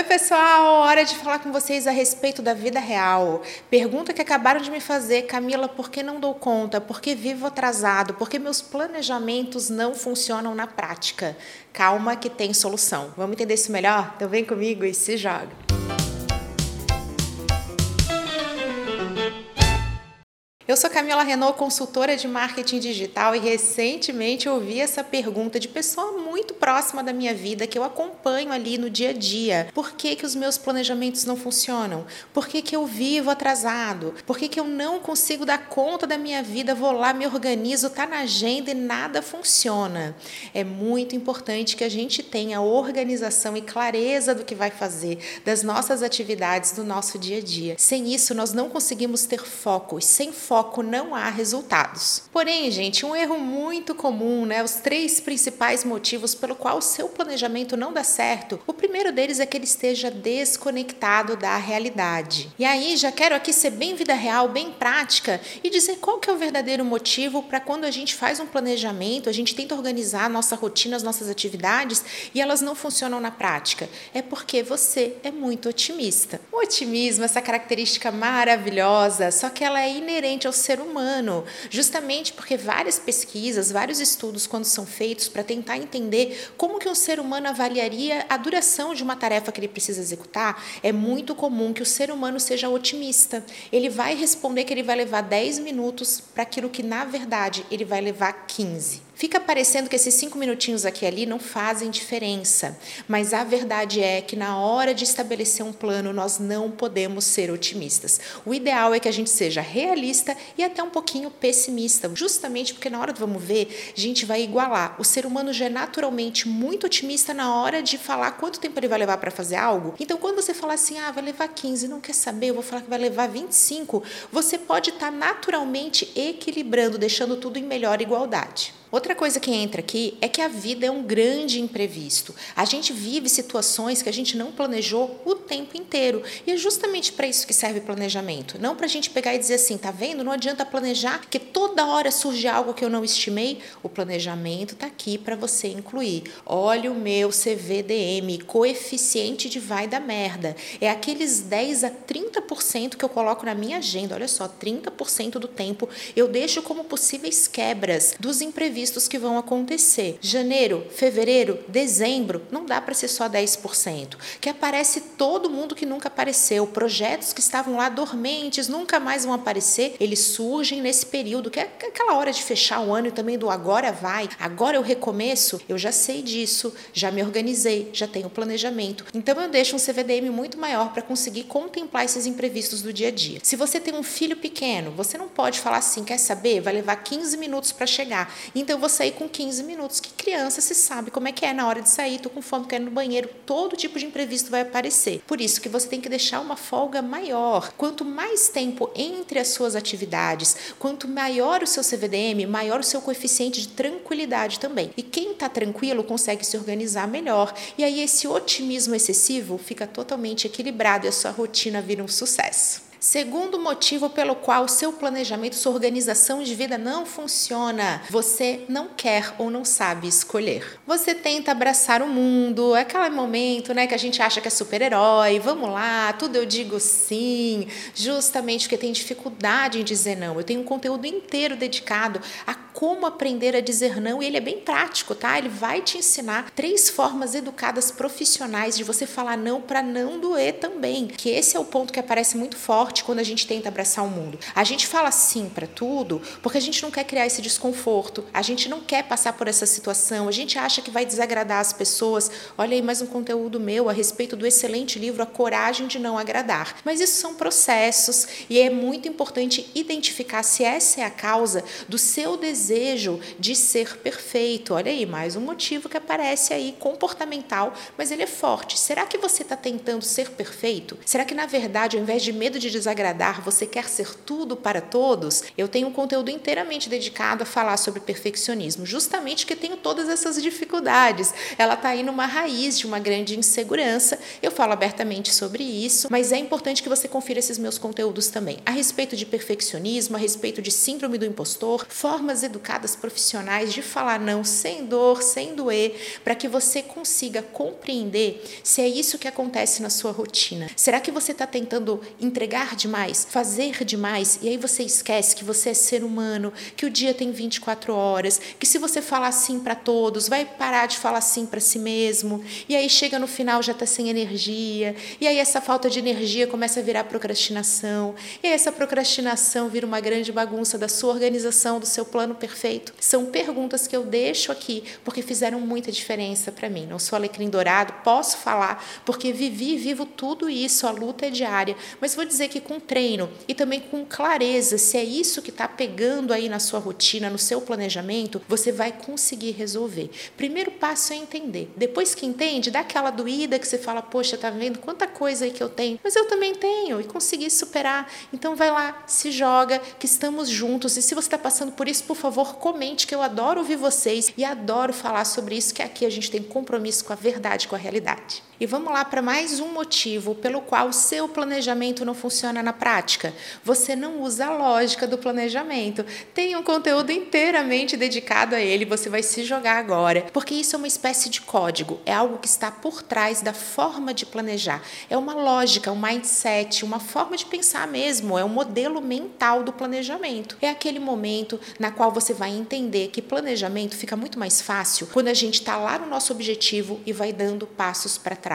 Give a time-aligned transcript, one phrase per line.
[0.00, 0.80] Oi, pessoal!
[0.80, 3.42] Hora de falar com vocês a respeito da vida real.
[3.68, 6.80] Pergunta que acabaram de me fazer, Camila, por que não dou conta?
[6.80, 8.14] Por que vivo atrasado?
[8.14, 11.36] Por que meus planejamentos não funcionam na prática?
[11.70, 13.12] Calma que tem solução.
[13.14, 14.14] Vamos entender isso melhor?
[14.16, 15.50] Então vem comigo e se joga.
[20.70, 26.12] Eu sou Camila Renault, consultora de marketing digital, e recentemente ouvi essa pergunta de pessoa
[26.12, 29.66] muito próxima da minha vida que eu acompanho ali no dia a dia.
[29.74, 32.06] Por que, que os meus planejamentos não funcionam?
[32.32, 34.14] Por que, que eu vivo atrasado?
[34.24, 36.72] Por que, que eu não consigo dar conta da minha vida?
[36.72, 40.14] Vou lá, me organizo, tá na agenda e nada funciona.
[40.54, 45.64] É muito importante que a gente tenha organização e clareza do que vai fazer, das
[45.64, 47.74] nossas atividades, do nosso dia a dia.
[47.78, 50.00] Sem isso, nós não conseguimos ter foco.
[50.00, 52.22] Sem foco, foco não há resultados.
[52.32, 54.62] Porém, gente, um erro muito comum, né?
[54.62, 58.60] Os três principais motivos pelo qual o seu planejamento não dá certo.
[58.66, 62.50] O primeiro deles é que ele esteja desconectado da realidade.
[62.58, 66.28] E aí, já quero aqui ser bem vida real, bem prática e dizer qual que
[66.28, 70.26] é o verdadeiro motivo para quando a gente faz um planejamento, a gente tenta organizar
[70.26, 73.88] a nossa rotina, as nossas atividades e elas não funcionam na prática.
[74.12, 76.40] É porque você é muito otimista.
[76.52, 82.56] O otimismo, essa característica maravilhosa, só que ela é inerente ao ser humano, justamente porque
[82.56, 87.48] várias pesquisas, vários estudos, quando são feitos para tentar entender como que um ser humano
[87.48, 91.86] avaliaria a duração de uma tarefa que ele precisa executar, é muito comum que o
[91.86, 93.44] ser humano seja otimista.
[93.72, 97.84] Ele vai responder que ele vai levar 10 minutos para aquilo que, na verdade, ele
[97.84, 99.09] vai levar 15.
[99.20, 104.00] Fica parecendo que esses cinco minutinhos aqui e ali não fazem diferença, mas a verdade
[104.00, 108.18] é que na hora de estabelecer um plano nós não podemos ser otimistas.
[108.46, 112.88] O ideal é que a gente seja realista e até um pouquinho pessimista, justamente porque
[112.88, 114.96] na hora do vamos ver, a gente vai igualar.
[114.98, 118.88] O ser humano já é naturalmente muito otimista na hora de falar quanto tempo ele
[118.88, 119.94] vai levar para fazer algo.
[120.00, 122.80] Então, quando você falar assim, ah, vai levar 15, não quer saber, eu vou falar
[122.80, 128.79] que vai levar 25, você pode estar tá naturalmente equilibrando, deixando tudo em melhor igualdade.
[128.90, 132.34] Outra coisa que entra aqui é que a vida é um grande imprevisto.
[132.56, 136.24] A gente vive situações que a gente não planejou o tempo inteiro.
[136.44, 138.60] E é justamente para isso que serve planejamento.
[138.60, 140.24] Não para a gente pegar e dizer assim, tá vendo?
[140.24, 143.60] Não adianta planejar, que toda hora surge algo que eu não estimei.
[143.80, 146.24] O planejamento está aqui para você incluir.
[146.44, 150.56] Olha o meu CVDM, coeficiente de vai da merda.
[150.80, 154.16] É aqueles 10 a 30% que eu coloco na minha agenda.
[154.16, 159.36] Olha só, 30% do tempo eu deixo como possíveis quebras dos imprevistos imprevistos que vão
[159.36, 160.18] acontecer.
[160.22, 164.16] Janeiro, fevereiro, dezembro, não dá para ser só 10%.
[164.40, 169.34] Que aparece todo mundo que nunca apareceu, projetos que estavam lá dormentes, nunca mais vão
[169.34, 173.36] aparecer, eles surgem nesse período, que é aquela hora de fechar o ano e também
[173.36, 178.30] do agora vai, agora eu recomeço, eu já sei disso, já me organizei, já tenho
[178.30, 179.04] planejamento.
[179.12, 183.10] Então eu deixo um CVDM muito maior para conseguir contemplar esses imprevistos do dia a
[183.10, 183.40] dia.
[183.42, 186.60] Se você tem um filho pequeno, você não pode falar assim, quer saber?
[186.60, 188.32] Vai levar 15 minutos para chegar.
[188.54, 189.98] Então então eu vou sair com 15 minutos.
[189.98, 192.68] Que criança se sabe como é que é na hora de sair, tô com fome,
[192.68, 195.20] quero ir no banheiro, todo tipo de imprevisto vai aparecer.
[195.26, 197.72] Por isso que você tem que deixar uma folga maior.
[197.76, 203.00] Quanto mais tempo entre as suas atividades, quanto maior o seu CVDM, maior o seu
[203.00, 204.92] coeficiente de tranquilidade também.
[204.96, 207.52] E quem está tranquilo consegue se organizar melhor.
[207.76, 212.89] E aí esse otimismo excessivo fica totalmente equilibrado e a sua rotina vira um sucesso.
[213.00, 219.34] Segundo motivo pelo qual seu planejamento, sua organização de vida não funciona, você não quer
[219.38, 220.78] ou não sabe escolher.
[220.86, 224.50] Você tenta abraçar o mundo, é aquele momento, né, que a gente acha que é
[224.50, 230.36] super-herói, vamos lá, tudo eu digo sim, justamente porque tem dificuldade em dizer não.
[230.36, 234.40] Eu tenho um conteúdo inteiro dedicado a como aprender a dizer não e ele é
[234.40, 235.36] bem prático, tá?
[235.36, 240.54] Ele vai te ensinar três formas educadas profissionais de você falar não para não doer
[240.54, 244.02] também, que esse é o ponto que aparece muito forte quando a gente tenta abraçar
[244.02, 244.38] o mundo.
[244.54, 248.40] A gente fala sim para tudo porque a gente não quer criar esse desconforto, a
[248.40, 252.30] gente não quer passar por essa situação, a gente acha que vai desagradar as pessoas.
[252.56, 256.16] Olha aí mais um conteúdo meu a respeito do excelente livro A Coragem de Não
[256.16, 256.76] Agradar.
[256.82, 261.98] Mas isso são processos e é muito importante identificar se essa é a causa do
[261.98, 264.74] seu desejo desejo de ser perfeito.
[264.74, 268.78] Olha aí, mais um motivo que aparece aí comportamental, mas ele é forte.
[268.78, 270.96] Será que você está tentando ser perfeito?
[271.04, 274.80] Será que na verdade, ao invés de medo de desagradar, você quer ser tudo para
[274.80, 275.42] todos?
[275.58, 280.40] Eu tenho um conteúdo inteiramente dedicado a falar sobre perfeccionismo, justamente porque tenho todas essas
[280.40, 281.34] dificuldades.
[281.58, 284.16] Ela está aí numa raiz de uma grande insegurança.
[284.40, 288.58] Eu falo abertamente sobre isso, mas é importante que você confira esses meus conteúdos também
[288.64, 293.80] a respeito de perfeccionismo, a respeito de síndrome do impostor, formas educadas educadas profissionais de
[293.80, 299.26] falar não sem dor, sem doer, para que você consiga compreender se é isso que
[299.26, 300.68] acontece na sua rotina.
[300.76, 305.70] Será que você está tentando entregar demais, fazer demais, e aí você esquece que você
[305.70, 309.74] é ser humano, que o dia tem 24 horas, que se você falar sim para
[309.74, 313.72] todos, vai parar de falar sim para si mesmo, e aí chega no final já
[313.72, 318.52] está sem energia, e aí essa falta de energia começa a virar procrastinação, e aí
[318.52, 322.49] essa procrastinação vira uma grande bagunça da sua organização, do seu plano perfeito.
[322.98, 326.86] São perguntas que eu deixo aqui porque fizeram muita diferença para mim.
[326.86, 331.30] Não sou alecrim dourado, posso falar porque vivi e vivo tudo isso, a luta é
[331.30, 335.50] diária, mas vou dizer que com treino e também com clareza, se é isso que
[335.50, 340.10] está pegando aí na sua rotina, no seu planejamento, você vai conseguir resolver.
[340.36, 341.70] Primeiro passo é entender.
[341.76, 345.50] Depois que entende, dá aquela doída que você fala, poxa, tá vendo quanta coisa aí
[345.50, 348.10] que eu tenho, mas eu também tenho e consegui superar.
[348.32, 350.96] Então vai lá, se joga, que estamos juntos.
[350.96, 354.32] E se você está passando por isso, por favor, comente, que eu adoro ouvir vocês
[354.36, 357.74] e adoro falar sobre isso, que aqui a gente tem compromisso com a verdade, com
[357.74, 358.42] a realidade.
[358.60, 362.74] E vamos lá para mais um motivo pelo qual o seu planejamento não funciona na
[362.74, 363.32] prática.
[363.64, 366.04] Você não usa a lógica do planejamento.
[366.34, 370.78] Tem um conteúdo inteiramente dedicado a ele, você vai se jogar agora, porque isso é
[370.78, 374.82] uma espécie de código, é algo que está por trás da forma de planejar.
[375.08, 379.72] É uma lógica, um mindset, uma forma de pensar mesmo, é um modelo mental do
[379.72, 380.58] planejamento.
[380.60, 385.28] É aquele momento na qual você vai entender que planejamento fica muito mais fácil quando
[385.28, 388.49] a gente está lá no nosso objetivo e vai dando passos para trás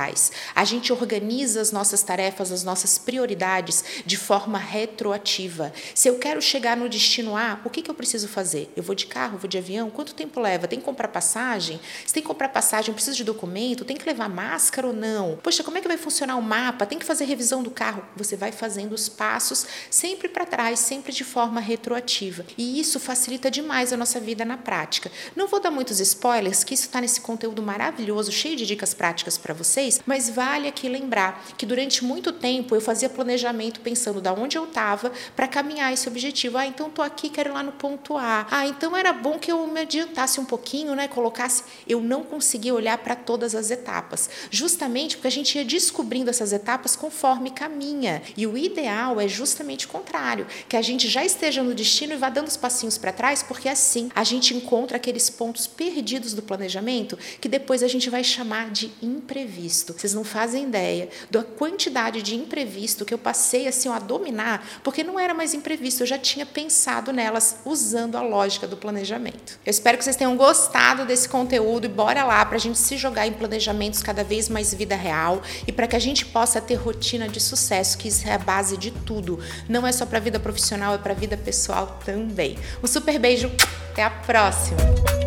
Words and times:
A 0.53 0.65
gente 0.65 0.91
organiza 0.91 1.61
as 1.61 1.71
nossas 1.71 2.03
tarefas, 2.03 2.51
as 2.51 2.65
nossas 2.65 2.97
prioridades 2.97 3.81
de 4.05 4.17
forma 4.17 4.57
retroativa. 4.57 5.71
Se 5.93 6.09
eu 6.09 6.19
quero 6.19 6.41
chegar 6.41 6.75
no 6.75 6.89
destino 6.89 7.37
A, 7.37 7.61
o 7.63 7.69
que, 7.69 7.81
que 7.81 7.89
eu 7.89 7.95
preciso 7.95 8.27
fazer? 8.27 8.69
Eu 8.75 8.83
vou 8.83 8.93
de 8.93 9.05
carro, 9.05 9.37
vou 9.37 9.47
de 9.47 9.57
avião? 9.57 9.89
Quanto 9.89 10.13
tempo 10.13 10.41
leva? 10.41 10.67
Tem 10.67 10.79
que 10.79 10.85
comprar 10.85 11.07
passagem? 11.07 11.79
Se 12.05 12.13
tem 12.13 12.21
que 12.21 12.27
comprar 12.27 12.49
passagem, 12.49 12.93
preciso 12.93 13.15
de 13.15 13.23
documento? 13.23 13.85
Tem 13.85 13.95
que 13.95 14.05
levar 14.05 14.27
máscara 14.27 14.85
ou 14.85 14.91
não? 14.91 15.37
Poxa, 15.41 15.63
como 15.63 15.77
é 15.77 15.81
que 15.81 15.87
vai 15.87 15.97
funcionar 15.97 16.35
o 16.35 16.41
mapa? 16.41 16.85
Tem 16.85 16.99
que 16.99 17.05
fazer 17.05 17.23
revisão 17.23 17.63
do 17.63 17.71
carro? 17.71 18.03
Você 18.17 18.35
vai 18.35 18.51
fazendo 18.51 18.91
os 18.91 19.07
passos 19.07 19.65
sempre 19.89 20.27
para 20.27 20.45
trás, 20.45 20.79
sempre 20.79 21.13
de 21.13 21.23
forma 21.23 21.61
retroativa. 21.61 22.45
E 22.57 22.81
isso 22.81 22.99
facilita 22.99 23.49
demais 23.49 23.93
a 23.93 23.97
nossa 23.97 24.19
vida 24.19 24.43
na 24.43 24.57
prática. 24.57 25.09
Não 25.37 25.47
vou 25.47 25.61
dar 25.61 25.71
muitos 25.71 26.01
spoilers, 26.01 26.65
que 26.65 26.73
isso 26.73 26.87
está 26.87 26.99
nesse 26.99 27.21
conteúdo 27.21 27.61
maravilhoso, 27.61 28.29
cheio 28.29 28.57
de 28.57 28.65
dicas 28.65 28.93
práticas 28.93 29.37
para 29.37 29.53
vocês 29.53 29.84
vocês, 29.85 30.01
mas 30.05 30.29
vale 30.29 30.67
aqui 30.67 30.89
lembrar 30.89 31.45
que 31.57 31.65
durante 31.65 32.03
muito 32.03 32.31
tempo 32.31 32.75
eu 32.75 32.81
fazia 32.81 33.09
planejamento 33.09 33.79
pensando 33.79 34.19
da 34.19 34.33
onde 34.33 34.57
eu 34.57 34.65
estava 34.65 35.11
para 35.35 35.47
caminhar 35.47 35.93
esse 35.93 36.07
objetivo. 36.07 36.57
Ah, 36.57 36.65
então 36.65 36.89
tô 36.89 37.01
aqui, 37.01 37.29
quero 37.29 37.49
ir 37.49 37.53
lá 37.53 37.63
no 37.63 37.71
ponto 37.71 38.17
A. 38.17 38.47
Ah, 38.49 38.65
então 38.67 38.95
era 38.95 39.13
bom 39.13 39.37
que 39.37 39.51
eu 39.51 39.65
me 39.67 39.81
adiantasse 39.81 40.39
um 40.39 40.45
pouquinho, 40.45 40.95
né? 40.95 41.07
Colocasse. 41.07 41.63
Eu 41.87 42.01
não 42.01 42.23
conseguia 42.23 42.73
olhar 42.73 42.97
para 42.97 43.15
todas 43.15 43.53
as 43.53 43.71
etapas, 43.71 44.29
justamente 44.49 45.17
porque 45.17 45.27
a 45.27 45.31
gente 45.31 45.57
ia 45.57 45.65
descobrindo 45.65 46.29
essas 46.29 46.51
etapas 46.51 46.95
conforme 46.95 47.51
caminha. 47.51 48.21
E 48.35 48.47
o 48.47 48.57
ideal 48.57 49.19
é 49.19 49.27
justamente 49.27 49.85
o 49.85 49.89
contrário, 49.89 50.47
que 50.67 50.77
a 50.77 50.81
gente 50.81 51.07
já 51.07 51.23
esteja 51.23 51.61
no 51.61 51.73
destino 51.73 52.13
e 52.13 52.17
vá 52.17 52.29
dando 52.29 52.47
os 52.47 52.57
passinhos 52.57 52.97
para 52.97 53.11
trás, 53.11 53.43
porque 53.43 53.69
assim 53.69 54.09
a 54.15 54.23
gente 54.23 54.55
encontra 54.55 54.97
aqueles 54.97 55.29
pontos 55.29 55.67
perdidos 55.67 56.33
do 56.33 56.41
planejamento 56.41 57.17
que 57.39 57.47
depois 57.47 57.83
a 57.83 57.87
gente 57.87 58.09
vai 58.09 58.23
chamar 58.23 58.71
de 58.71 58.91
imprevisto 59.01 59.74
imprevisto. 59.75 59.93
Vocês 59.97 60.13
não 60.13 60.23
fazem 60.23 60.63
ideia 60.63 61.09
da 61.29 61.43
quantidade 61.43 62.21
de 62.21 62.35
imprevisto 62.35 63.05
que 63.05 63.13
eu 63.13 63.17
passei 63.17 63.67
assim 63.67 63.89
a 63.89 63.99
dominar, 63.99 64.65
porque 64.83 65.03
não 65.03 65.19
era 65.19 65.33
mais 65.33 65.53
imprevisto, 65.53 66.01
eu 66.01 66.07
já 66.07 66.17
tinha 66.17 66.45
pensado 66.45 67.11
nelas 67.11 67.57
usando 67.65 68.15
a 68.15 68.21
lógica 68.21 68.67
do 68.67 68.77
planejamento. 68.77 69.59
Eu 69.65 69.71
espero 69.71 69.97
que 69.97 70.03
vocês 70.03 70.15
tenham 70.15 70.35
gostado 70.37 71.05
desse 71.05 71.27
conteúdo 71.27 71.85
e 71.85 71.89
bora 71.89 72.23
lá 72.23 72.45
para 72.45 72.55
a 72.55 72.59
gente 72.59 72.77
se 72.77 72.97
jogar 72.97 73.27
em 73.27 73.33
planejamentos 73.33 74.01
cada 74.01 74.23
vez 74.23 74.47
mais 74.47 74.73
vida 74.73 74.95
real 74.95 75.41
e 75.67 75.71
para 75.71 75.87
que 75.87 75.95
a 75.95 75.99
gente 75.99 76.25
possa 76.25 76.61
ter 76.61 76.75
rotina 76.75 77.27
de 77.27 77.39
sucesso, 77.39 77.97
que 77.97 78.07
isso 78.07 78.27
é 78.27 78.33
a 78.33 78.39
base 78.39 78.77
de 78.77 78.91
tudo. 78.91 79.39
Não 79.67 79.85
é 79.85 79.91
só 79.91 80.05
para 80.05 80.17
a 80.17 80.21
vida 80.21 80.39
profissional, 80.39 80.93
é 80.95 80.97
para 80.97 81.13
a 81.13 81.15
vida 81.15 81.37
pessoal 81.37 81.99
também. 82.05 82.57
Um 82.83 82.87
super 82.87 83.19
beijo, 83.19 83.51
até 83.91 84.03
a 84.03 84.09
próxima! 84.09 85.24